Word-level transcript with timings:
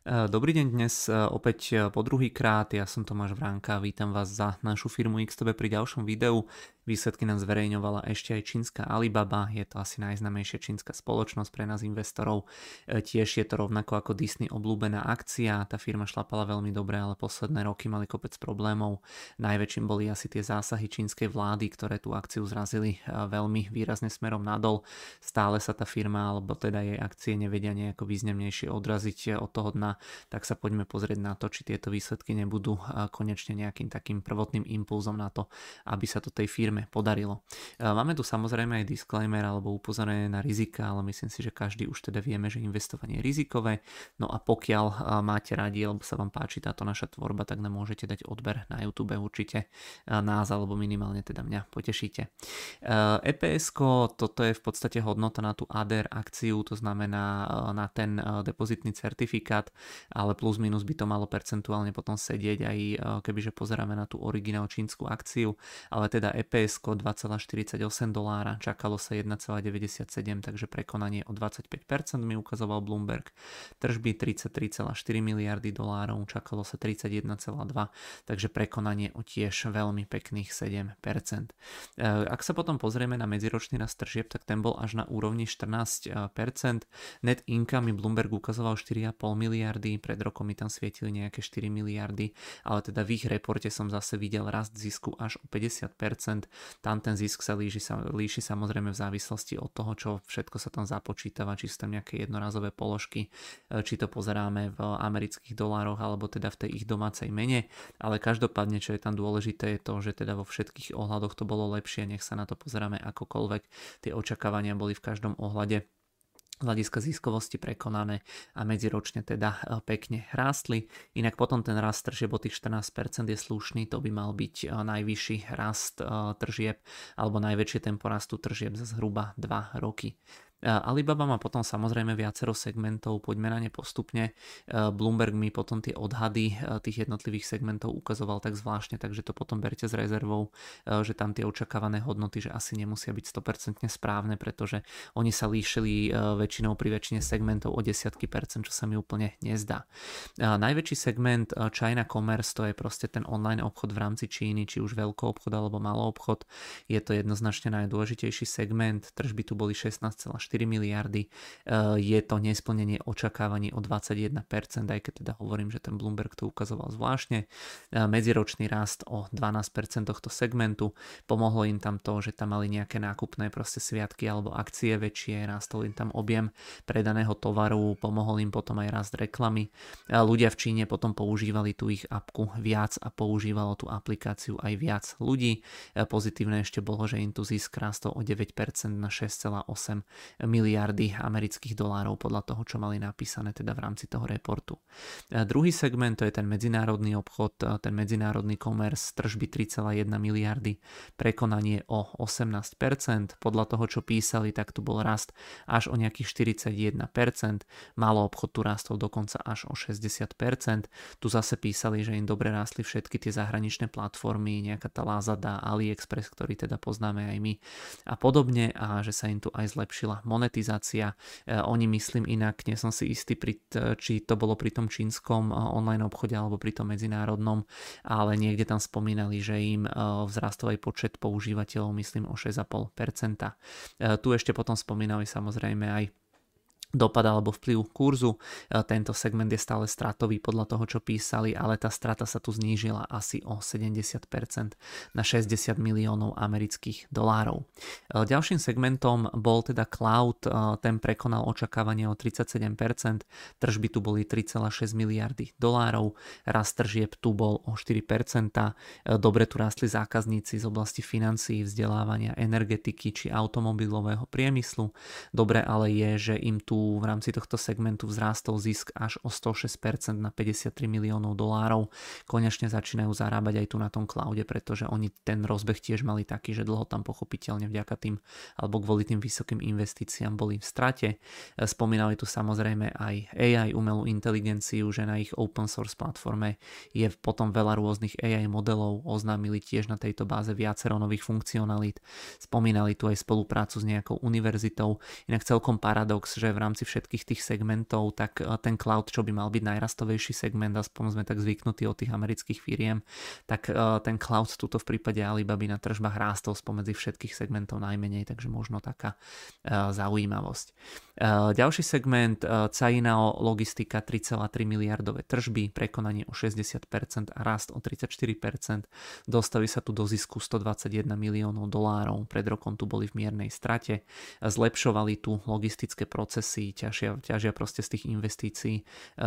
E, 0.00 0.32
dobrý 0.32 0.56
deň 0.56 0.66
dnes 0.72 1.12
e, 1.12 1.14
opäť 1.28 1.60
e, 1.76 1.76
po 1.92 2.00
druhý 2.00 2.32
krát, 2.32 2.72
ja 2.72 2.88
som 2.88 3.04
Tomáš 3.04 3.36
Vránka, 3.36 3.76
vítam 3.84 4.16
vás 4.16 4.32
za 4.32 4.56
našu 4.64 4.88
firmu 4.88 5.20
XTB 5.20 5.52
pri 5.52 5.76
ďalšom 5.76 6.08
videu. 6.08 6.48
Výsledky 6.90 7.22
nám 7.22 7.38
zverejňovala 7.38 8.02
ešte 8.10 8.34
aj 8.34 8.42
čínska 8.50 8.82
Alibaba, 8.82 9.46
je 9.54 9.62
to 9.62 9.78
asi 9.78 10.02
najznamejšia 10.02 10.58
čínska 10.58 10.90
spoločnosť 10.90 11.50
pre 11.54 11.62
nás 11.62 11.86
investorov. 11.86 12.50
Tiež 12.90 13.30
je 13.30 13.46
to 13.46 13.54
rovnako 13.62 14.02
ako 14.02 14.18
Disney 14.18 14.50
obľúbená 14.50 15.06
akcia, 15.06 15.70
tá 15.70 15.78
firma 15.78 16.02
šlapala 16.02 16.50
veľmi 16.50 16.74
dobre, 16.74 16.98
ale 16.98 17.14
posledné 17.14 17.62
roky 17.62 17.86
mali 17.86 18.10
kopec 18.10 18.34
problémov. 18.42 19.06
Najväčším 19.38 19.86
boli 19.86 20.10
asi 20.10 20.26
tie 20.26 20.42
zásahy 20.42 20.90
čínskej 20.90 21.30
vlády, 21.30 21.70
ktoré 21.70 22.02
tú 22.02 22.10
akciu 22.10 22.42
zrazili 22.42 22.98
veľmi 23.06 23.70
výrazne 23.70 24.10
smerom 24.10 24.42
nadol. 24.42 24.82
Stále 25.22 25.62
sa 25.62 25.70
tá 25.70 25.86
firma, 25.86 26.34
alebo 26.34 26.58
teda 26.58 26.82
jej 26.82 26.98
akcie 26.98 27.38
nevedia 27.38 27.70
nejako 27.70 28.02
významnejšie 28.02 28.66
odraziť 28.66 29.38
od 29.38 29.50
toho 29.54 29.70
dna 29.78 29.94
tak 30.26 30.46
sa 30.46 30.56
poďme 30.56 30.88
pozrieť 30.88 31.18
na 31.20 31.36
to, 31.36 31.46
či 31.52 31.62
tieto 31.62 31.92
výsledky 31.92 32.34
nebudú 32.34 32.78
konečne 33.14 33.54
nejakým 33.54 33.92
takým 33.92 34.22
prvotným 34.24 34.64
impulzom 34.66 35.14
na 35.14 35.28
to, 35.30 35.46
aby 35.86 36.06
sa 36.08 36.18
to 36.18 36.32
tej 36.32 36.50
firme 36.50 36.79
podarilo. 36.88 37.44
Máme 37.76 38.16
tu 38.16 38.24
samozrejme 38.24 38.80
aj 38.80 38.84
disclaimer 38.88 39.44
alebo 39.44 39.74
upozornenie 39.76 40.32
na 40.32 40.40
rizika, 40.40 40.88
ale 40.88 41.04
myslím 41.12 41.28
si, 41.28 41.44
že 41.44 41.52
každý 41.52 41.84
už 41.90 42.08
teda 42.08 42.24
vieme, 42.24 42.48
že 42.48 42.62
investovanie 42.62 43.20
je 43.20 43.26
rizikové. 43.26 43.84
No 44.16 44.30
a 44.30 44.40
pokiaľ 44.40 45.20
máte 45.20 45.52
radi 45.52 45.84
alebo 45.84 46.00
sa 46.06 46.16
vám 46.16 46.32
páči 46.32 46.62
táto 46.62 46.86
naša 46.86 47.10
tvorba, 47.12 47.44
tak 47.44 47.60
nám 47.60 47.74
môžete 47.74 48.08
dať 48.08 48.24
odber 48.24 48.64
na 48.72 48.80
YouTube 48.80 49.12
určite 49.18 49.68
nás 50.06 50.48
alebo 50.48 50.78
minimálne 50.78 51.20
teda 51.20 51.42
mňa 51.42 51.68
potešíte. 51.68 52.30
EPS, 53.20 53.66
toto 54.16 54.40
je 54.46 54.54
v 54.54 54.62
podstate 54.62 55.02
hodnota 55.02 55.42
na 55.42 55.52
tú 55.52 55.66
ADR 55.66 56.08
akciu, 56.08 56.62
to 56.62 56.78
znamená 56.78 57.48
na 57.74 57.86
ten 57.90 58.16
depozitný 58.46 58.94
certifikát 58.94 59.72
ale 60.10 60.34
plus 60.34 60.58
minus 60.58 60.84
by 60.84 60.94
to 60.94 61.04
malo 61.08 61.26
percentuálne 61.26 61.94
potom 61.94 62.18
sedieť 62.18 62.58
aj 62.66 62.78
e, 62.78 62.96
kebyže 63.24 63.54
pozeráme 63.54 63.94
na 63.96 64.04
tú 64.04 64.20
originál 64.20 64.66
čínsku 64.66 65.06
akciu, 65.06 65.56
ale 65.88 66.10
teda 66.12 66.34
EPS 66.60 66.84
2,48 66.84 68.12
dolára, 68.12 68.60
čakalo 68.60 69.00
sa 69.00 69.16
1,97, 69.16 70.04
takže 70.44 70.66
prekonanie 70.66 71.24
o 71.24 71.32
25% 71.32 72.20
mi 72.20 72.36
ukazoval 72.36 72.84
Bloomberg, 72.84 73.32
tržby 73.80 74.12
33,4 74.16 74.92
miliardy 75.24 75.72
dolárov, 75.72 76.20
čakalo 76.28 76.60
sa 76.60 76.76
31,2, 76.76 77.24
takže 78.28 78.48
prekonanie 78.52 79.14
o 79.16 79.24
tiež 79.24 79.72
veľmi 79.72 80.04
pekných 80.04 80.52
7%. 80.52 81.00
E, 81.00 81.54
ak 82.28 82.40
sa 82.44 82.52
potom 82.52 82.76
pozrieme 82.76 83.16
na 83.16 83.24
medziročný 83.24 83.80
rast 83.80 83.96
tržieb, 83.96 84.28
tak 84.28 84.44
ten 84.44 84.60
bol 84.60 84.76
až 84.76 85.00
na 85.00 85.04
úrovni 85.08 85.48
14%, 85.48 86.12
net 87.24 87.40
income 87.48 87.88
mi 87.88 87.92
Bloomberg 87.96 88.32
ukazoval 88.34 88.76
4,5 88.76 89.16
miliardy 89.36 89.70
miliardy, 89.70 90.02
pred 90.02 90.18
rokom 90.22 90.46
mi 90.50 90.54
tam 90.58 90.68
svietili 90.68 91.14
nejaké 91.14 91.42
4 91.42 91.70
miliardy, 91.70 92.34
ale 92.66 92.80
teda 92.82 93.06
v 93.06 93.10
ich 93.16 93.24
reporte 93.26 93.70
som 93.70 93.86
zase 93.86 94.18
videl 94.18 94.50
rast 94.50 94.74
zisku 94.74 95.14
až 95.16 95.38
o 95.42 95.46
50%. 95.46 96.49
Tam 96.84 97.00
ten 97.00 97.14
zisk 97.14 97.42
sa 97.42 97.56
líši, 97.56 97.80
sa 97.80 98.00
líši 98.02 98.42
samozrejme 98.42 98.90
v 98.90 98.98
závislosti 98.98 99.56
od 99.56 99.70
toho, 99.72 99.92
čo 99.94 100.10
všetko 100.26 100.56
sa 100.58 100.68
tam 100.68 100.84
započítava, 100.84 101.54
či 101.54 101.70
sú 101.70 101.86
tam 101.86 101.94
nejaké 101.94 102.20
jednorazové 102.22 102.74
položky, 102.74 103.28
e, 103.70 103.82
či 103.82 103.96
to 103.96 104.10
pozeráme 104.10 104.74
v 104.74 104.80
amerických 104.80 105.54
dolároch 105.54 106.00
alebo 106.00 106.26
teda 106.26 106.50
v 106.50 106.66
tej 106.66 106.70
ich 106.82 106.84
domácej 106.86 107.30
mene, 107.30 107.70
ale 108.02 108.22
každopádne, 108.22 108.82
čo 108.82 108.94
je 108.96 109.00
tam 109.00 109.14
dôležité 109.14 109.76
je 109.76 109.80
to, 109.80 109.94
že 110.02 110.24
teda 110.24 110.34
vo 110.34 110.44
všetkých 110.44 110.96
ohľadoch 110.96 111.38
to 111.38 111.44
bolo 111.46 111.70
lepšie, 111.74 112.06
nech 112.06 112.24
sa 112.24 112.34
na 112.34 112.44
to 112.44 112.58
pozeráme 112.58 112.98
akokoľvek, 112.98 113.62
tie 114.02 114.12
očakávania 114.16 114.74
boli 114.74 114.96
v 114.96 115.04
každom 115.04 115.38
ohľade 115.38 115.86
hľadiska 116.60 117.00
ziskovosti 117.00 117.56
prekonané 117.56 118.20
a 118.54 118.62
medziročne 118.62 119.24
teda 119.24 119.56
e, 119.56 119.60
pekne 119.84 120.28
rástli. 120.36 120.86
Inak 121.16 121.34
potom 121.40 121.64
ten 121.64 121.76
rast 121.80 122.04
tržieb 122.04 122.32
o 122.32 122.38
tých 122.38 122.56
14% 122.60 123.26
je 123.28 123.38
slušný, 123.38 123.88
to 123.88 123.98
by 123.98 124.10
mal 124.12 124.30
byť 124.36 124.56
e, 124.64 124.66
najvyšší 124.70 125.36
rast 125.56 126.04
e, 126.04 126.06
tržieb 126.36 126.78
alebo 127.16 127.40
najväčšie 127.40 127.80
tempo 127.80 128.06
rastu 128.12 128.36
tržieb 128.36 128.76
za 128.76 128.84
zhruba 128.84 129.32
2 129.40 129.80
roky. 129.80 130.16
Alibaba 130.60 131.24
má 131.24 131.40
potom 131.40 131.64
samozrejme 131.64 132.12
viacero 132.12 132.52
segmentov, 132.52 133.24
poďme 133.24 133.48
na 133.48 133.58
ne 133.64 133.72
postupne. 133.72 134.36
Bloomberg 134.68 135.32
mi 135.32 135.48
potom 135.48 135.80
tie 135.80 135.96
odhady 135.96 136.52
tých 136.84 137.08
jednotlivých 137.08 137.48
segmentov 137.48 137.96
ukazoval 137.96 138.44
tak 138.44 138.60
zvláštne, 138.60 139.00
takže 139.00 139.24
to 139.24 139.32
potom 139.32 139.64
berte 139.64 139.88
s 139.88 139.96
rezervou, 139.96 140.52
že 140.84 141.16
tam 141.16 141.32
tie 141.32 141.48
očakávané 141.48 142.04
hodnoty, 142.04 142.44
že 142.44 142.52
asi 142.52 142.76
nemusia 142.76 143.16
byť 143.16 143.24
100% 143.40 143.88
správne, 143.88 144.36
pretože 144.36 144.84
oni 145.16 145.32
sa 145.32 145.48
líšili 145.48 146.12
väčšinou 146.12 146.76
pri 146.76 146.92
väčšine 146.92 147.24
segmentov 147.24 147.72
o 147.72 147.80
desiatky 147.80 148.28
percent, 148.28 148.68
čo 148.68 148.72
sa 148.76 148.84
mi 148.84 149.00
úplne 149.00 149.40
nezdá. 149.40 149.88
Najväčší 150.36 150.96
segment 150.96 151.56
China 151.72 152.04
Commerce 152.04 152.52
to 152.52 152.68
je 152.68 152.76
proste 152.76 153.08
ten 153.08 153.24
online 153.24 153.64
obchod 153.64 153.96
v 153.96 153.98
rámci 153.98 154.28
Číny, 154.28 154.68
či 154.68 154.84
už 154.84 154.92
veľký 154.92 155.24
obchod 155.24 155.56
alebo 155.56 155.80
malý 155.80 156.04
obchod. 156.04 156.44
Je 156.84 157.00
to 157.00 157.16
jednoznačne 157.16 157.72
najdôležitejší 157.72 158.44
segment, 158.44 159.08
tržby 159.16 159.48
tu 159.48 159.56
boli 159.56 159.72
16,4 159.72 160.49
4 160.49 160.49
miliardy. 160.58 161.26
Eh, 161.26 162.00
je 162.00 162.18
to 162.24 162.42
nesplnenie 162.42 162.98
očakávaní 163.04 163.70
o 163.70 163.78
21%, 163.78 164.90
aj 164.90 165.00
keď 165.04 165.12
teda 165.22 165.32
hovorím, 165.38 165.70
že 165.70 165.78
ten 165.78 165.94
Bloomberg 165.94 166.34
to 166.34 166.50
ukazoval 166.50 166.90
zvláštne. 166.90 167.46
Eh, 167.46 168.06
medziročný 168.06 168.66
rast 168.66 169.06
o 169.06 169.30
12% 169.30 170.10
tohto 170.10 170.32
segmentu. 170.32 170.96
Pomohlo 171.30 171.68
im 171.68 171.78
tam 171.78 172.00
to, 172.00 172.18
že 172.24 172.34
tam 172.34 172.56
mali 172.56 172.66
nejaké 172.72 172.98
nákupné 172.98 173.52
proste 173.52 173.78
sviatky 173.78 174.26
alebo 174.26 174.50
akcie 174.50 174.96
väčšie, 174.98 175.46
rastol 175.46 175.86
im 175.86 175.94
tam 175.94 176.10
objem 176.16 176.50
predaného 176.88 177.36
tovaru, 177.36 177.94
pomohol 178.00 178.42
im 178.42 178.50
potom 178.50 178.80
aj 178.82 178.88
rast 178.90 179.14
reklamy. 179.14 179.68
Eh, 180.08 180.18
ľudia 180.18 180.48
v 180.50 180.56
Číne 180.56 180.82
potom 180.88 181.14
používali 181.14 181.76
tú 181.76 181.92
ich 181.92 182.08
apku 182.08 182.50
viac 182.58 182.96
a 182.98 183.12
používalo 183.12 183.76
tú 183.76 183.86
aplikáciu 183.86 184.56
aj 184.58 184.72
viac 184.80 185.04
ľudí. 185.20 185.62
Pozitívne 185.94 186.62
ešte 186.62 186.80
bolo, 186.80 187.04
že 187.06 187.20
im 187.20 187.34
tu 187.34 187.42
zisk 187.44 187.76
rastol 187.78 188.14
o 188.16 188.22
9% 188.22 188.54
na 188.96 189.10
6,8 189.10 190.39
miliardy 190.44 191.16
amerických 191.16 191.76
dolárov 191.76 192.16
podľa 192.16 192.42
toho, 192.52 192.62
čo 192.64 192.76
mali 192.80 192.96
napísané 192.96 193.52
teda 193.52 193.76
v 193.76 193.80
rámci 193.84 194.08
toho 194.08 194.24
reportu. 194.24 194.80
Druhý 195.28 195.72
segment 195.72 196.16
to 196.16 196.24
je 196.24 196.32
ten 196.32 196.48
medzinárodný 196.48 197.16
obchod, 197.16 197.80
ten 197.80 197.94
medzinárodný 197.94 198.56
commerce, 198.56 199.12
tržby 199.16 199.48
3,1 199.48 200.08
miliardy, 200.16 200.80
prekonanie 201.16 201.84
o 201.88 202.08
18%. 202.20 203.40
Podľa 203.40 203.64
toho, 203.76 203.84
čo 203.88 204.00
písali, 204.04 204.52
tak 204.52 204.72
tu 204.72 204.80
bol 204.80 205.00
rast 205.00 205.32
až 205.66 205.92
o 205.92 205.96
nejakých 205.96 206.56
41%, 206.56 207.66
malo 207.96 208.24
obchod 208.28 208.50
tu 208.52 208.60
rastol 208.64 208.96
dokonca 208.96 209.40
až 209.44 209.68
o 209.68 209.74
60%. 209.74 210.36
Tu 211.18 211.26
zase 211.28 211.54
písali, 211.56 212.04
že 212.04 212.16
im 212.16 212.28
dobre 212.28 212.52
rástli 212.52 212.84
všetky 212.84 213.16
tie 213.20 213.32
zahraničné 213.32 213.88
platformy, 213.88 214.64
nejaká 214.64 214.88
tá 214.92 215.02
Lazada, 215.06 215.60
AliExpress, 215.64 216.32
ktorý 216.32 216.56
teda 216.56 216.76
poznáme 216.80 217.30
aj 217.30 217.38
my 217.40 217.54
a 218.08 218.14
podobne 218.18 218.72
a 218.74 219.00
že 219.00 219.12
sa 219.12 219.28
im 219.28 219.40
tu 219.40 219.48
aj 219.52 219.76
zlepšila 219.76 220.22
monetizácia. 220.30 221.18
E, 221.42 221.58
oni 221.58 221.90
myslím 221.90 222.30
inak, 222.30 222.62
nie 222.70 222.78
som 222.78 222.94
si 222.94 223.10
istý, 223.10 223.34
či 223.98 224.22
to 224.22 224.38
bolo 224.38 224.54
pri 224.54 224.70
tom 224.70 224.86
čínskom 224.86 225.50
e, 225.50 225.54
online 225.58 226.06
obchode 226.06 226.38
alebo 226.38 226.54
pri 226.54 226.70
tom 226.70 226.94
medzinárodnom, 226.94 227.66
ale 228.06 228.38
niekde 228.38 228.70
tam 228.70 228.78
spomínali, 228.78 229.42
že 229.42 229.58
im 229.58 229.90
e, 229.90 229.90
vzrastol 230.30 230.78
aj 230.78 230.78
počet 230.78 231.12
používateľov, 231.18 231.90
myslím 231.98 232.30
o 232.30 232.38
6,5%. 232.38 234.22
Tu 234.22 234.28
ešte 234.30 234.52
potom 234.54 234.78
spomínali 234.78 235.26
samozrejme 235.26 235.86
aj 235.90 236.04
dopad 236.90 237.22
alebo 237.26 237.54
vplyv 237.54 237.78
kurzu. 237.94 238.36
E, 238.36 238.38
tento 238.82 239.14
segment 239.14 239.50
je 239.50 239.58
stále 239.58 239.86
stratový 239.86 240.42
podľa 240.42 240.74
toho, 240.74 240.84
čo 240.86 240.98
písali, 240.98 241.54
ale 241.54 241.78
tá 241.78 241.88
strata 241.88 242.26
sa 242.26 242.42
tu 242.42 242.50
znížila 242.50 243.06
asi 243.06 243.42
o 243.46 243.62
70% 243.62 244.74
na 245.14 245.22
60 245.22 245.78
miliónov 245.78 246.34
amerických 246.34 247.10
dolárov. 247.14 247.62
E, 248.10 248.26
ďalším 248.26 248.58
segmentom 248.58 249.30
bol 249.38 249.62
teda 249.62 249.86
cloud, 249.86 250.46
e, 250.46 250.50
ten 250.82 250.98
prekonal 250.98 251.46
očakávanie 251.46 252.10
o 252.10 252.14
37%, 252.18 253.22
tržby 253.62 253.88
tu 253.88 254.02
boli 254.02 254.26
3,6 254.26 254.92
miliardy 254.98 255.54
dolárov, 255.56 256.18
rast 256.46 256.74
tržieb 256.78 257.14
tu 257.22 257.34
bol 257.34 257.62
o 257.66 257.78
4%, 257.78 258.74
dobre 259.20 259.44
tu 259.46 259.58
rastli 259.58 259.86
zákazníci 259.86 260.58
z 260.58 260.64
oblasti 260.66 261.02
financií, 261.02 261.62
vzdelávania, 261.62 262.34
energetiky 262.38 263.08
či 263.12 263.26
automobilového 263.28 264.26
priemyslu. 264.30 264.90
Dobre 265.34 265.60
ale 265.60 265.92
je, 265.92 266.32
že 266.32 266.34
im 266.40 266.58
tu 266.58 266.79
v 267.00 267.04
rámci 267.04 267.34
tohto 267.34 267.60
segmentu 267.60 268.08
vzrástol 268.08 268.56
zisk 268.56 268.94
až 268.96 269.20
o 269.20 269.28
106% 269.28 270.16
na 270.16 270.30
53 270.32 270.72
miliónov 270.86 271.34
dolárov. 271.34 271.90
Konečne 272.24 272.70
začínajú 272.70 273.10
zarábať 273.10 273.64
aj 273.64 273.66
tu 273.68 273.76
na 273.76 273.90
tom 273.90 274.06
cloude, 274.06 274.46
pretože 274.46 274.86
oni 274.86 275.10
ten 275.26 275.42
rozbeh 275.42 275.76
tiež 275.76 276.06
mali 276.06 276.22
taký, 276.22 276.54
že 276.54 276.62
dlho 276.62 276.86
tam 276.86 277.02
pochopiteľne 277.02 277.66
vďaka 277.66 277.94
tým 277.98 278.14
alebo 278.56 278.78
kvôli 278.78 279.02
tým 279.02 279.18
vysokým 279.18 279.58
investíciám 279.58 280.38
boli 280.38 280.62
v 280.62 280.64
strate. 280.64 281.08
Spomínali 281.58 282.14
tu 282.14 282.24
samozrejme 282.30 282.94
aj 282.94 283.34
AI, 283.34 283.74
umelú 283.74 284.06
inteligenciu, 284.06 284.86
že 284.94 285.02
na 285.02 285.18
ich 285.18 285.34
open 285.34 285.66
source 285.66 285.98
platforme 285.98 286.62
je 286.94 287.10
potom 287.20 287.50
veľa 287.50 287.74
rôznych 287.76 288.14
AI 288.22 288.46
modelov, 288.46 289.02
oznámili 289.02 289.58
tiež 289.58 289.90
na 289.90 289.98
tejto 289.98 290.22
báze 290.22 290.54
viacero 290.54 290.94
nových 291.02 291.26
funkcionalít. 291.26 291.98
Spomínali 292.38 292.94
tu 292.94 293.10
aj 293.10 293.26
spoluprácu 293.26 293.82
s 293.82 293.84
nejakou 293.84 294.22
univerzitou, 294.22 295.02
inak 295.26 295.42
celkom 295.42 295.82
paradox, 295.82 296.38
že 296.38 296.54
v 296.54 296.58
rámci 296.62 296.69
rámci 296.70 296.86
všetkých 296.86 297.34
tých 297.34 297.42
segmentov, 297.42 298.14
tak 298.14 298.38
ten 298.62 298.78
cloud, 298.78 299.10
čo 299.10 299.26
by 299.26 299.34
mal 299.34 299.50
byť 299.50 299.62
najrastovejší 299.66 300.30
segment, 300.30 300.78
aspoň 300.78 301.18
sme 301.18 301.24
tak 301.26 301.42
zvyknutí 301.42 301.82
od 301.90 301.98
tých 301.98 302.14
amerických 302.14 302.62
firiem, 302.62 303.02
tak 303.50 303.66
ten 304.06 304.16
cloud 304.22 304.54
tuto 304.54 304.78
v 304.78 304.86
prípade 304.94 305.18
Alibaby 305.18 305.66
na 305.66 305.82
tržbách 305.82 306.14
rástol 306.14 306.54
spomedzi 306.54 306.94
všetkých 306.94 307.34
segmentov 307.34 307.82
najmenej, 307.82 308.30
takže 308.30 308.46
možno 308.46 308.78
taká 308.78 309.18
zaujímavosť. 309.66 310.66
Ďalší 311.56 311.82
segment 311.82 312.44
Cainao 312.70 313.34
logistika 313.40 313.98
3,3 314.04 314.68
miliardové 314.68 315.26
tržby, 315.26 315.72
prekonanie 315.72 316.28
o 316.28 316.32
60% 316.36 317.32
a 317.34 317.40
rast 317.42 317.72
o 317.72 317.80
34%. 317.80 318.86
Dostaví 319.26 319.66
sa 319.66 319.80
tu 319.80 319.96
do 319.96 320.04
zisku 320.04 320.38
121 320.38 321.16
miliónov 321.16 321.66
dolárov, 321.72 322.28
pred 322.28 322.44
rokom 322.44 322.76
tu 322.76 322.84
boli 322.84 323.08
v 323.08 323.24
miernej 323.24 323.48
strate. 323.48 324.04
Zlepšovali 324.44 325.24
tu 325.24 325.40
logistické 325.48 326.04
procesy, 326.04 326.59
ťažia, 326.76 327.16
ťažia 327.24 327.52
proste 327.56 327.80
z 327.80 327.96
tých 327.96 328.04
investícií 328.12 328.76
e, 328.80 328.82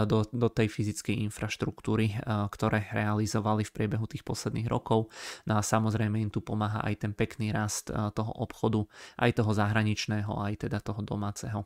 do, 0.06 0.22
do 0.30 0.48
tej 0.48 0.70
fyzickej 0.70 1.26
infraštruktúry, 1.30 2.14
e, 2.14 2.18
ktoré 2.54 2.86
realizovali 2.94 3.66
v 3.66 3.74
priebehu 3.74 4.06
tých 4.06 4.22
posledných 4.22 4.70
rokov. 4.70 5.10
No 5.50 5.58
a 5.58 5.62
samozrejme 5.66 6.22
im 6.22 6.30
tu 6.30 6.46
pomáha 6.46 6.86
aj 6.86 7.08
ten 7.08 7.14
pekný 7.18 7.50
rast 7.50 7.90
e, 7.90 7.98
toho 8.14 8.32
obchodu, 8.38 8.86
aj 9.18 9.42
toho 9.42 9.52
zahraničného, 9.58 10.32
aj 10.38 10.70
teda 10.70 10.80
toho 10.80 11.02
domáceho. 11.02 11.66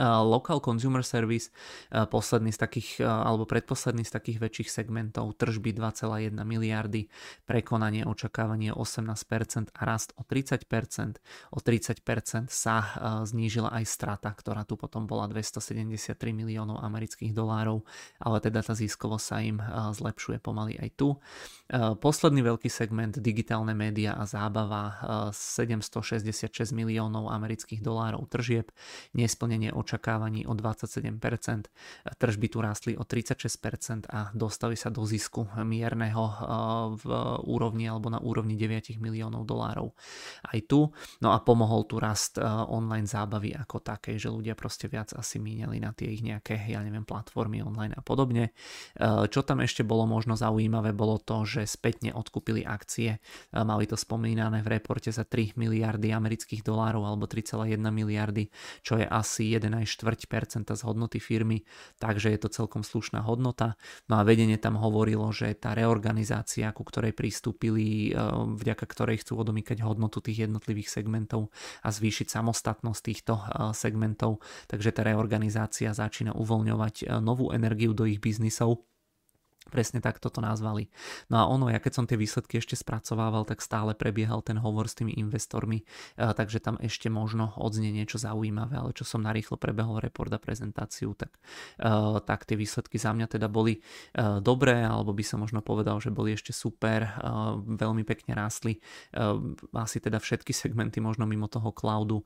Local 0.00 0.58
Consumer 0.60 1.06
Service, 1.06 1.54
posledný 1.90 2.50
z 2.50 2.58
takých, 2.58 2.90
alebo 3.02 3.46
predposledný 3.46 4.02
z 4.02 4.12
takých 4.12 4.38
väčších 4.42 4.70
segmentov, 4.70 5.38
tržby 5.38 5.72
2,1 5.72 6.34
miliardy, 6.42 7.06
prekonanie 7.46 8.02
očakávanie 8.04 8.74
18% 8.74 9.72
a 9.72 9.82
rast 9.86 10.12
o 10.18 10.26
30%. 10.26 11.18
O 11.54 11.58
30% 11.62 12.50
sa 12.50 12.76
znížila 13.24 13.70
aj 13.78 13.84
strata, 13.86 14.30
ktorá 14.34 14.66
tu 14.66 14.74
potom 14.74 15.06
bola 15.06 15.30
273 15.30 16.14
miliónov 16.34 16.82
amerických 16.82 17.30
dolárov, 17.30 17.86
ale 18.18 18.38
teda 18.42 18.60
tá 18.64 18.74
ziskovosť 18.74 19.24
sa 19.24 19.36
im 19.40 19.58
zlepšuje 19.94 20.38
pomaly 20.42 20.78
aj 20.80 20.90
tu. 20.98 21.16
Posledný 21.74 22.44
veľký 22.44 22.68
segment, 22.68 23.16
digitálne 23.16 23.72
média 23.72 24.12
a 24.12 24.28
zábava, 24.28 24.98
766 25.32 26.74
miliónov 26.76 27.32
amerických 27.32 27.80
dolárov 27.80 28.28
tržieb, 28.28 28.68
nesplnenie 29.16 29.72
očakávaní 29.84 30.48
o 30.48 30.56
27%, 30.56 31.68
tržby 32.16 32.46
tu 32.48 32.58
rástli 32.64 32.96
o 32.96 33.04
36% 33.04 34.08
a 34.08 34.32
dostali 34.32 34.80
sa 34.80 34.88
do 34.88 35.04
zisku 35.04 35.44
mierneho 35.60 36.24
eh, 36.24 36.36
v 36.96 37.06
úrovni 37.44 37.84
alebo 37.84 38.08
na 38.08 38.16
úrovni 38.24 38.56
9 38.56 38.96
miliónov 38.96 39.44
dolárov. 39.44 39.92
Aj 40.48 40.58
tu, 40.64 40.88
no 41.20 41.28
a 41.36 41.38
pomohol 41.44 41.84
tu 41.84 42.00
rast 42.00 42.40
eh, 42.40 42.46
online 42.48 43.04
zábavy 43.04 43.52
ako 43.52 43.84
také, 43.84 44.16
že 44.16 44.32
ľudia 44.32 44.56
proste 44.56 44.88
viac 44.88 45.12
asi 45.12 45.36
mínili 45.36 45.76
na 45.76 45.92
tie 45.92 46.08
ich 46.08 46.24
nejaké, 46.24 46.56
ja 46.64 46.80
neviem, 46.80 47.04
platformy 47.04 47.60
online 47.60 47.92
a 47.92 48.00
podobne. 48.00 48.56
Eh, 48.96 49.28
čo 49.28 49.44
tam 49.44 49.60
ešte 49.60 49.84
bolo 49.84 50.08
možno 50.08 50.32
zaujímavé, 50.32 50.96
bolo 50.96 51.20
to, 51.20 51.44
že 51.44 51.68
spätne 51.68 52.16
odkúpili 52.16 52.64
akcie, 52.64 53.18
mali 53.50 53.84
to 53.84 53.98
spomínané 53.98 54.62
v 54.62 54.78
reporte 54.78 55.10
za 55.10 55.26
3 55.26 55.58
miliardy 55.58 56.14
amerických 56.14 56.62
dolárov 56.62 57.02
alebo 57.02 57.26
3,1 57.26 57.82
miliardy, 57.90 58.48
čo 58.86 58.96
je 58.96 59.06
asi 59.08 59.50
1,4% 59.74 60.70
z 60.70 60.82
hodnoty 60.86 61.18
firmy, 61.18 61.66
takže 61.98 62.30
je 62.30 62.38
to 62.38 62.48
celkom 62.48 62.86
slušná 62.86 63.20
hodnota. 63.26 63.74
No 64.06 64.16
a 64.16 64.22
vedenie 64.22 64.56
tam 64.56 64.78
hovorilo, 64.78 65.28
že 65.34 65.52
tá 65.58 65.74
reorganizácia, 65.74 66.70
ku 66.70 66.86
ktorej 66.86 67.12
pristúpili, 67.12 68.10
e, 68.10 68.18
vďaka 68.54 68.86
ktorej 68.86 69.26
chcú 69.26 69.42
odomýkať 69.42 69.82
hodnotu 69.82 70.22
tých 70.22 70.46
jednotlivých 70.48 70.88
segmentov 70.88 71.50
a 71.82 71.90
zvýšiť 71.90 72.30
samostatnosť 72.30 73.00
týchto 73.02 73.34
e, 73.36 73.42
segmentov, 73.74 74.40
takže 74.70 74.94
tá 74.94 75.02
reorganizácia 75.02 75.90
začína 75.90 76.32
uvoľňovať 76.38 76.94
e, 77.02 77.04
novú 77.18 77.50
energiu 77.50 77.92
do 77.92 78.06
ich 78.06 78.22
biznisov 78.22 78.86
Presne 79.64 80.04
tak 80.04 80.20
toto 80.20 80.44
nazvali. 80.44 80.92
No 81.32 81.40
a 81.40 81.44
ono, 81.48 81.72
ja 81.72 81.80
keď 81.80 81.92
som 81.92 82.04
tie 82.04 82.20
výsledky 82.20 82.60
ešte 82.60 82.76
spracovával, 82.76 83.48
tak 83.48 83.64
stále 83.64 83.96
prebiehal 83.96 84.44
ten 84.44 84.60
hovor 84.60 84.86
s 84.86 84.94
tými 84.94 85.16
investormi, 85.16 85.82
takže 86.16 86.60
tam 86.60 86.76
ešte 86.78 87.08
možno 87.08 87.56
odznie 87.56 87.90
niečo 87.90 88.20
zaujímavé, 88.20 88.76
ale 88.76 88.92
čo 88.92 89.02
som 89.08 89.24
narýchlo 89.24 89.56
prebehol 89.56 90.04
report 90.04 90.30
a 90.36 90.38
prezentáciu, 90.38 91.16
tak, 91.16 91.40
tak 92.28 92.44
tie 92.44 92.56
výsledky 92.60 93.00
za 93.00 93.16
mňa 93.16 93.26
teda 93.26 93.48
boli 93.48 93.80
dobré, 94.44 94.84
alebo 94.84 95.16
by 95.16 95.24
som 95.24 95.40
možno 95.40 95.64
povedal, 95.64 95.98
že 95.98 96.12
boli 96.12 96.36
ešte 96.36 96.52
super, 96.52 97.08
veľmi 97.64 98.04
pekne 98.04 98.36
rástli. 98.36 98.78
Asi 99.74 99.98
teda 99.98 100.20
všetky 100.20 100.52
segmenty, 100.62 101.00
možno 101.00 101.24
mimo 101.24 101.48
toho 101.48 101.72
cloudu, 101.72 102.22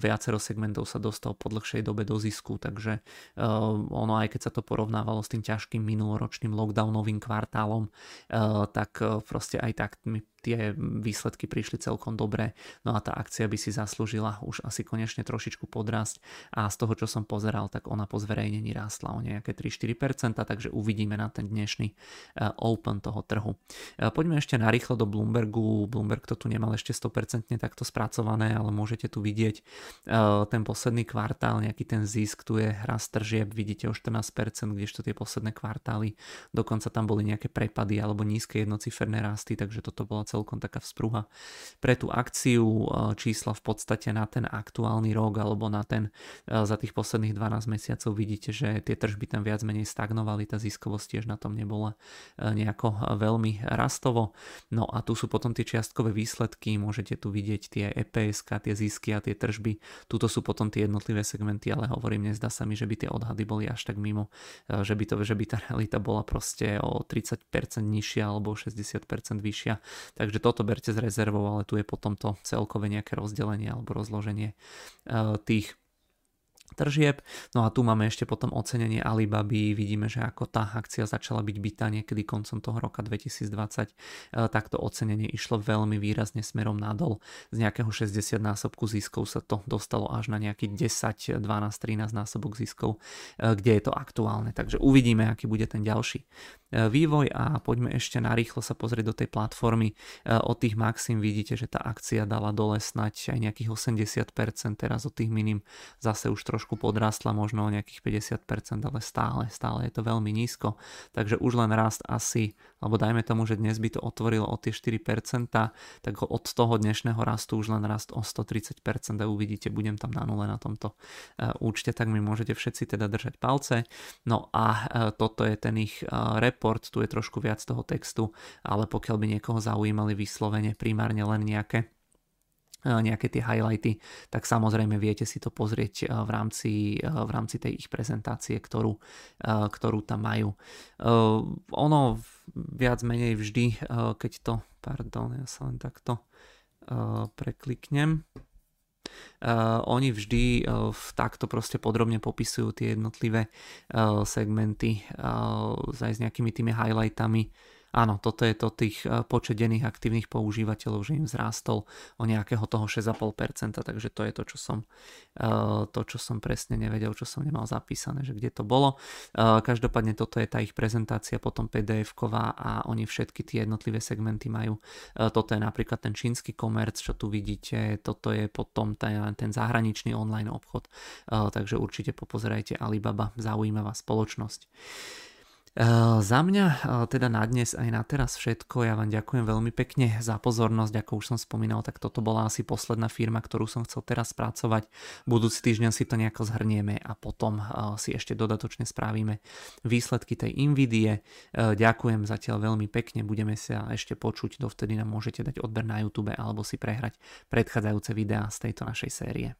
viacero 0.00 0.40
segmentov 0.40 0.88
sa 0.88 0.98
dostal 0.98 1.36
po 1.36 1.52
dlhšej 1.52 1.84
dobe 1.86 2.08
do 2.08 2.16
zisku, 2.18 2.56
takže 2.56 3.04
ono 3.92 4.16
aj 4.16 4.32
keď 4.32 4.40
sa 4.48 4.50
to 4.50 4.64
porovnávalo 4.64 5.20
s 5.22 5.30
tým 5.30 5.44
ťažkým 5.44 5.84
minuloročným 5.84 6.50
lockdownom, 6.50 6.69
lockdownovým 6.70 7.18
kvartálom, 7.18 7.90
eh, 7.90 8.64
tak 8.70 9.02
eh, 9.02 9.18
proste 9.26 9.58
aj 9.58 9.72
tak 9.74 9.90
mi 10.06 10.22
tie 10.42 10.72
výsledky 10.76 11.46
prišli 11.46 11.80
celkom 11.80 12.16
dobre, 12.16 12.56
no 12.84 12.96
a 12.96 13.00
tá 13.00 13.12
akcia 13.12 13.46
by 13.46 13.56
si 13.60 13.70
zaslúžila 13.72 14.40
už 14.40 14.64
asi 14.64 14.84
konečne 14.84 15.22
trošičku 15.24 15.68
podrasť 15.68 16.20
a 16.56 16.68
z 16.68 16.76
toho, 16.80 16.92
čo 16.96 17.06
som 17.06 17.28
pozeral, 17.28 17.68
tak 17.68 17.88
ona 17.88 18.08
po 18.08 18.16
zverejnení 18.16 18.72
rástla 18.72 19.16
o 19.16 19.20
nejaké 19.20 19.52
3-4%, 19.52 20.40
takže 20.40 20.68
uvidíme 20.72 21.16
na 21.16 21.28
ten 21.28 21.48
dnešný 21.48 21.88
eh, 21.90 22.50
open 22.60 23.02
toho 23.04 23.20
trhu. 23.24 23.52
Poďme 24.00 24.40
ešte 24.40 24.56
narýchlo 24.56 24.96
do 24.96 25.06
Bloombergu. 25.06 25.86
Bloomberg 25.86 26.24
to 26.24 26.36
tu 26.36 26.48
nemal 26.48 26.72
ešte 26.72 26.92
100% 26.92 27.52
takto 27.60 27.84
spracované, 27.84 28.56
ale 28.56 28.72
môžete 28.72 29.08
tu 29.08 29.20
vidieť 29.20 29.62
ten 30.48 30.62
posledný 30.64 31.04
kvartál, 31.04 31.60
nejaký 31.60 31.84
ten 31.84 32.02
zisk, 32.08 32.42
tu 32.44 32.56
je 32.56 32.72
rast 32.84 33.12
tržieb, 33.12 33.52
vidíte 33.52 33.88
o 33.88 33.94
14%, 33.94 34.72
kdežto 34.72 35.04
tie 35.04 35.12
posledné 35.12 35.52
kvartály 35.52 36.16
dokonca 36.50 36.90
tam 36.90 37.06
boli 37.06 37.26
nejaké 37.26 37.48
prepady 37.50 37.98
alebo 38.02 38.26
nízke 38.26 38.62
jednociferné 38.62 39.22
rasty, 39.22 39.54
takže 39.54 39.82
toto 39.84 40.06
bola 40.06 40.26
celkom 40.30 40.62
taká 40.62 40.78
vzpruha. 40.78 41.26
Pre 41.82 41.94
tú 41.98 42.06
akciu 42.14 42.62
e, 42.62 42.86
čísla 43.18 43.50
v 43.58 43.62
podstate 43.66 44.14
na 44.14 44.30
ten 44.30 44.46
aktuálny 44.46 45.10
rok 45.10 45.42
alebo 45.42 45.66
na 45.66 45.82
ten 45.82 46.14
e, 46.46 46.62
za 46.62 46.78
tých 46.78 46.94
posledných 46.94 47.34
12 47.34 47.66
mesiacov 47.66 48.14
vidíte, 48.14 48.54
že 48.54 48.78
tie 48.86 48.94
tržby 48.94 49.26
tam 49.26 49.42
viac 49.42 49.66
menej 49.66 49.90
stagnovali, 49.90 50.46
tá 50.46 50.62
ziskovosť 50.62 51.18
tiež 51.18 51.24
na 51.26 51.34
tom 51.34 51.58
nebola 51.58 51.98
e, 52.38 52.54
nejako 52.54 53.18
veľmi 53.18 53.66
rastovo. 53.66 54.38
No 54.70 54.86
a 54.86 55.02
tu 55.02 55.18
sú 55.18 55.26
potom 55.26 55.50
tie 55.50 55.66
čiastkové 55.66 56.14
výsledky, 56.14 56.78
môžete 56.78 57.18
tu 57.18 57.34
vidieť 57.34 57.62
tie 57.66 57.86
EPS, 57.90 58.46
tie 58.46 58.74
zisky 58.78 59.10
a 59.16 59.18
tie 59.18 59.34
tržby. 59.34 59.82
Tuto 60.06 60.30
sú 60.30 60.46
potom 60.46 60.70
tie 60.70 60.86
jednotlivé 60.86 61.26
segmenty, 61.26 61.74
ale 61.74 61.90
hovorím, 61.90 62.30
nezdá 62.30 62.52
sa 62.52 62.62
mi, 62.68 62.78
že 62.78 62.86
by 62.86 62.94
tie 62.94 63.10
odhady 63.10 63.42
boli 63.48 63.64
až 63.66 63.88
tak 63.88 63.96
mimo, 63.96 64.28
že 64.68 64.94
by, 64.94 65.04
to, 65.08 65.14
že 65.24 65.34
by 65.34 65.44
tá 65.48 65.56
realita 65.66 65.98
bola 65.98 66.22
proste 66.22 66.76
o 66.78 67.02
30% 67.02 67.48
nižšia 67.80 68.24
alebo 68.28 68.52
60% 68.54 69.40
vyššia. 69.40 69.74
Takže 70.20 70.36
toto 70.36 70.68
berte 70.68 70.92
z 70.92 71.00
rezervou, 71.00 71.48
ale 71.48 71.64
tu 71.64 71.80
je 71.80 71.84
potom 71.88 72.12
to 72.12 72.36
celkové 72.44 72.92
nejaké 72.92 73.16
rozdelenie 73.16 73.72
alebo 73.72 73.96
rozloženie 73.96 74.52
eh, 74.52 75.36
tých 75.48 75.79
tržieb. 76.74 77.22
No 77.54 77.64
a 77.64 77.72
tu 77.72 77.80
máme 77.86 78.06
ešte 78.06 78.26
potom 78.26 78.52
ocenenie 78.52 79.00
Alibaby, 79.00 79.72
vidíme, 79.72 80.10
že 80.10 80.20
ako 80.20 80.50
tá 80.50 80.68
akcia 80.74 81.06
začala 81.06 81.40
byť 81.40 81.56
bytá 81.56 81.86
niekedy 81.88 82.26
koncom 82.26 82.58
toho 82.58 82.78
roka 82.82 83.00
2020, 83.00 83.50
e, 83.86 83.94
tak 84.50 84.68
to 84.68 84.76
ocenenie 84.76 85.30
išlo 85.30 85.62
veľmi 85.62 85.96
výrazne 85.96 86.42
smerom 86.44 86.76
nadol. 86.76 87.22
Z 87.54 87.62
nejakého 87.62 87.88
60 87.88 88.42
násobku 88.42 88.84
ziskov 88.90 89.30
sa 89.30 89.40
to 89.40 89.64
dostalo 89.64 90.10
až 90.10 90.34
na 90.34 90.36
nejaký 90.36 90.70
10, 90.74 91.40
12, 91.40 91.46
13 91.46 92.12
násobok 92.12 92.58
ziskov, 92.58 93.00
e, 93.40 93.54
kde 93.54 93.80
je 93.80 93.82
to 93.86 93.92
aktuálne. 93.94 94.50
Takže 94.52 94.76
uvidíme, 94.82 95.30
aký 95.30 95.46
bude 95.46 95.64
ten 95.70 95.80
ďalší 95.80 96.20
e, 96.20 96.26
vývoj 96.90 97.32
a 97.32 97.62
poďme 97.62 97.94
ešte 97.96 98.20
narýchlo 98.20 98.60
sa 98.60 98.76
pozrieť 98.76 99.04
do 99.06 99.14
tej 99.16 99.28
platformy. 99.30 99.94
Od 100.26 100.56
tých 100.58 100.74
maxim 100.76 101.22
vidíte, 101.22 101.56
že 101.56 101.70
tá 101.70 101.80
akcia 101.80 102.28
dala 102.28 102.52
dole 102.52 102.76
snať 102.76 103.32
aj 103.32 103.38
nejakých 103.40 103.68
80%, 103.72 104.76
teraz 104.76 105.06
od 105.06 105.14
tých 105.14 105.30
minim 105.32 105.64
zase 106.02 106.28
už 106.28 106.40
trošku 106.44 106.59
trošku 106.60 106.76
podrastla 106.76 107.32
možno 107.32 107.64
o 107.64 107.72
nejakých 107.72 108.04
50%, 108.36 108.84
ale 108.84 109.00
stále, 109.00 109.48
stále 109.48 109.88
je 109.88 109.96
to 109.96 110.04
veľmi 110.04 110.28
nízko. 110.28 110.76
Takže 111.16 111.40
už 111.40 111.56
len 111.56 111.72
rast 111.72 112.04
asi, 112.04 112.52
alebo 112.84 113.00
dajme 113.00 113.24
tomu, 113.24 113.48
že 113.48 113.56
dnes 113.56 113.80
by 113.80 113.96
to 113.96 114.00
otvorilo 114.04 114.44
o 114.44 114.60
tie 114.60 114.68
4%, 114.68 115.48
tak 116.04 116.14
od 116.20 116.44
toho 116.44 116.76
dnešného 116.76 117.16
rastu 117.16 117.56
už 117.56 117.72
len 117.72 117.88
rast 117.88 118.12
o 118.12 118.20
130% 118.20 118.84
a 119.16 119.24
uvidíte, 119.24 119.72
budem 119.72 119.96
tam 119.96 120.12
na 120.12 120.28
nule 120.28 120.44
na 120.44 120.60
tomto 120.60 120.92
e, 121.40 121.48
účte, 121.64 121.96
tak 121.96 122.12
mi 122.12 122.20
môžete 122.20 122.52
všetci 122.52 122.92
teda 122.92 123.08
držať 123.08 123.40
palce. 123.40 123.88
No 124.28 124.52
a 124.52 124.66
e, 124.68 125.16
toto 125.16 125.48
je 125.48 125.56
ten 125.56 125.80
ich 125.80 126.04
e, 126.04 126.12
report, 126.44 126.92
tu 126.92 127.00
je 127.00 127.08
trošku 127.08 127.40
viac 127.40 127.64
toho 127.64 127.80
textu, 127.88 128.36
ale 128.60 128.84
pokiaľ 128.84 129.16
by 129.16 129.26
niekoho 129.32 129.64
zaujímali 129.64 130.12
vyslovene 130.12 130.76
primárne 130.76 131.24
len 131.24 131.40
nejaké 131.40 131.88
nejaké 132.84 133.28
tie 133.28 133.44
highlighty, 133.44 134.00
tak 134.32 134.48
samozrejme 134.48 134.96
viete 134.96 135.28
si 135.28 135.36
to 135.36 135.52
pozrieť 135.52 136.08
v 136.08 136.30
rámci, 136.30 136.72
v 137.00 137.30
rámci 137.30 137.60
tej 137.60 137.76
ich 137.76 137.88
prezentácie, 137.92 138.56
ktorú, 138.56 138.96
ktorú 139.46 140.00
tam 140.04 140.24
majú. 140.24 140.56
Ono 141.76 142.00
viac 142.54 143.04
menej 143.04 143.36
vždy, 143.36 143.64
keď 144.16 144.32
to, 144.40 144.54
pardon, 144.80 145.36
ja 145.36 145.46
sa 145.46 145.68
len 145.68 145.76
takto 145.76 146.24
prekliknem, 147.36 148.24
Uh, 149.40 149.80
oni 149.88 150.12
vždy 150.12 150.68
uh, 150.68 150.92
takto 151.16 151.48
proste 151.48 151.80
podrobne 151.80 152.20
popisujú 152.20 152.76
tie 152.76 152.92
jednotlivé 152.92 153.48
uh, 153.48 154.22
segmenty 154.28 155.00
uh, 155.16 155.74
aj 155.80 156.20
s 156.20 156.22
nejakými 156.22 156.52
tými 156.52 156.76
highlightami 156.76 157.48
Áno, 157.90 158.22
toto 158.22 158.46
je 158.46 158.54
to 158.54 158.70
tých 158.70 159.02
eh, 159.02 159.26
počet 159.26 159.58
denných 159.58 159.82
aktívnych 159.82 160.30
používateľov, 160.30 161.02
že 161.02 161.18
im 161.18 161.26
zrástol 161.26 161.82
o 162.22 162.24
nejakého 162.24 162.62
toho 162.70 162.86
6,5%, 162.86 163.82
takže 163.82 164.08
to 164.14 164.22
je 164.22 164.32
to, 164.32 164.42
čo 164.46 164.56
som, 164.62 164.78
eh, 165.42 165.82
to, 165.90 166.00
čo 166.06 166.18
som 166.22 166.38
presne 166.38 166.78
nevedel, 166.78 167.10
čo 167.18 167.26
som 167.26 167.42
nemal 167.42 167.66
zapísané, 167.66 168.22
že 168.22 168.38
kde 168.38 168.54
to 168.54 168.62
bolo. 168.62 168.94
Eh, 169.34 169.58
každopádne 169.58 170.14
toto 170.14 170.38
je 170.38 170.46
tá 170.46 170.62
ich 170.62 170.70
prezentácia 170.70 171.42
potom 171.42 171.66
PDF-ková 171.66 172.54
a 172.54 172.70
oni 172.86 173.10
všetky 173.10 173.42
tie 173.42 173.66
jednotlivé 173.66 173.98
segmenty 173.98 174.46
majú. 174.46 174.78
Toto 175.14 175.52
je 175.54 175.60
napríklad 175.60 176.00
ten 176.00 176.14
čínsky 176.14 176.54
komerc, 176.54 176.96
čo 176.96 177.14
tu 177.14 177.28
vidíte, 177.28 177.98
toto 178.02 178.30
je 178.30 178.46
potom 178.48 178.94
ten, 178.94 179.34
ten 179.34 179.50
zahraničný 179.52 180.14
online 180.14 180.50
obchod, 180.50 180.88
takže 181.28 181.76
určite 181.76 182.12
popozerajte 182.14 182.78
Alibaba, 182.78 183.34
zaujímavá 183.36 183.92
spoločnosť. 183.92 184.60
Za 186.20 186.42
mňa 186.42 186.82
teda 187.06 187.30
na 187.30 187.46
dnes 187.46 187.78
aj 187.78 187.88
na 187.94 188.02
teraz 188.02 188.34
všetko. 188.34 188.90
Ja 188.90 188.98
vám 188.98 189.06
ďakujem 189.06 189.46
veľmi 189.46 189.70
pekne 189.70 190.18
za 190.18 190.34
pozornosť. 190.34 190.98
Ako 190.98 191.22
už 191.22 191.24
som 191.30 191.38
spomínal, 191.38 191.86
tak 191.86 192.02
toto 192.02 192.18
bola 192.18 192.50
asi 192.50 192.66
posledná 192.66 193.06
firma, 193.06 193.38
ktorú 193.38 193.70
som 193.70 193.86
chcel 193.86 194.02
teraz 194.02 194.34
spracovať. 194.34 194.90
Budúci 195.30 195.62
týždeň 195.62 195.94
si 195.94 196.10
to 196.10 196.18
nejako 196.18 196.42
zhrnieme 196.42 196.98
a 196.98 197.14
potom 197.14 197.62
si 198.02 198.10
ešte 198.10 198.34
dodatočne 198.34 198.82
spravíme 198.82 199.38
výsledky 199.86 200.34
tej 200.34 200.58
Nvidie. 200.58 201.22
Ďakujem 201.54 202.26
zatiaľ 202.26 202.66
veľmi 202.66 202.90
pekne. 202.90 203.22
Budeme 203.22 203.54
sa 203.54 203.86
ešte 203.94 204.18
počuť. 204.18 204.58
Dovtedy 204.58 204.98
nám 204.98 205.06
môžete 205.06 205.46
dať 205.46 205.62
odber 205.62 205.86
na 205.86 206.02
YouTube 206.02 206.34
alebo 206.34 206.66
si 206.66 206.82
prehrať 206.82 207.14
predchádzajúce 207.46 208.10
videá 208.10 208.50
z 208.50 208.58
tejto 208.68 208.90
našej 208.90 209.10
série. 209.14 209.54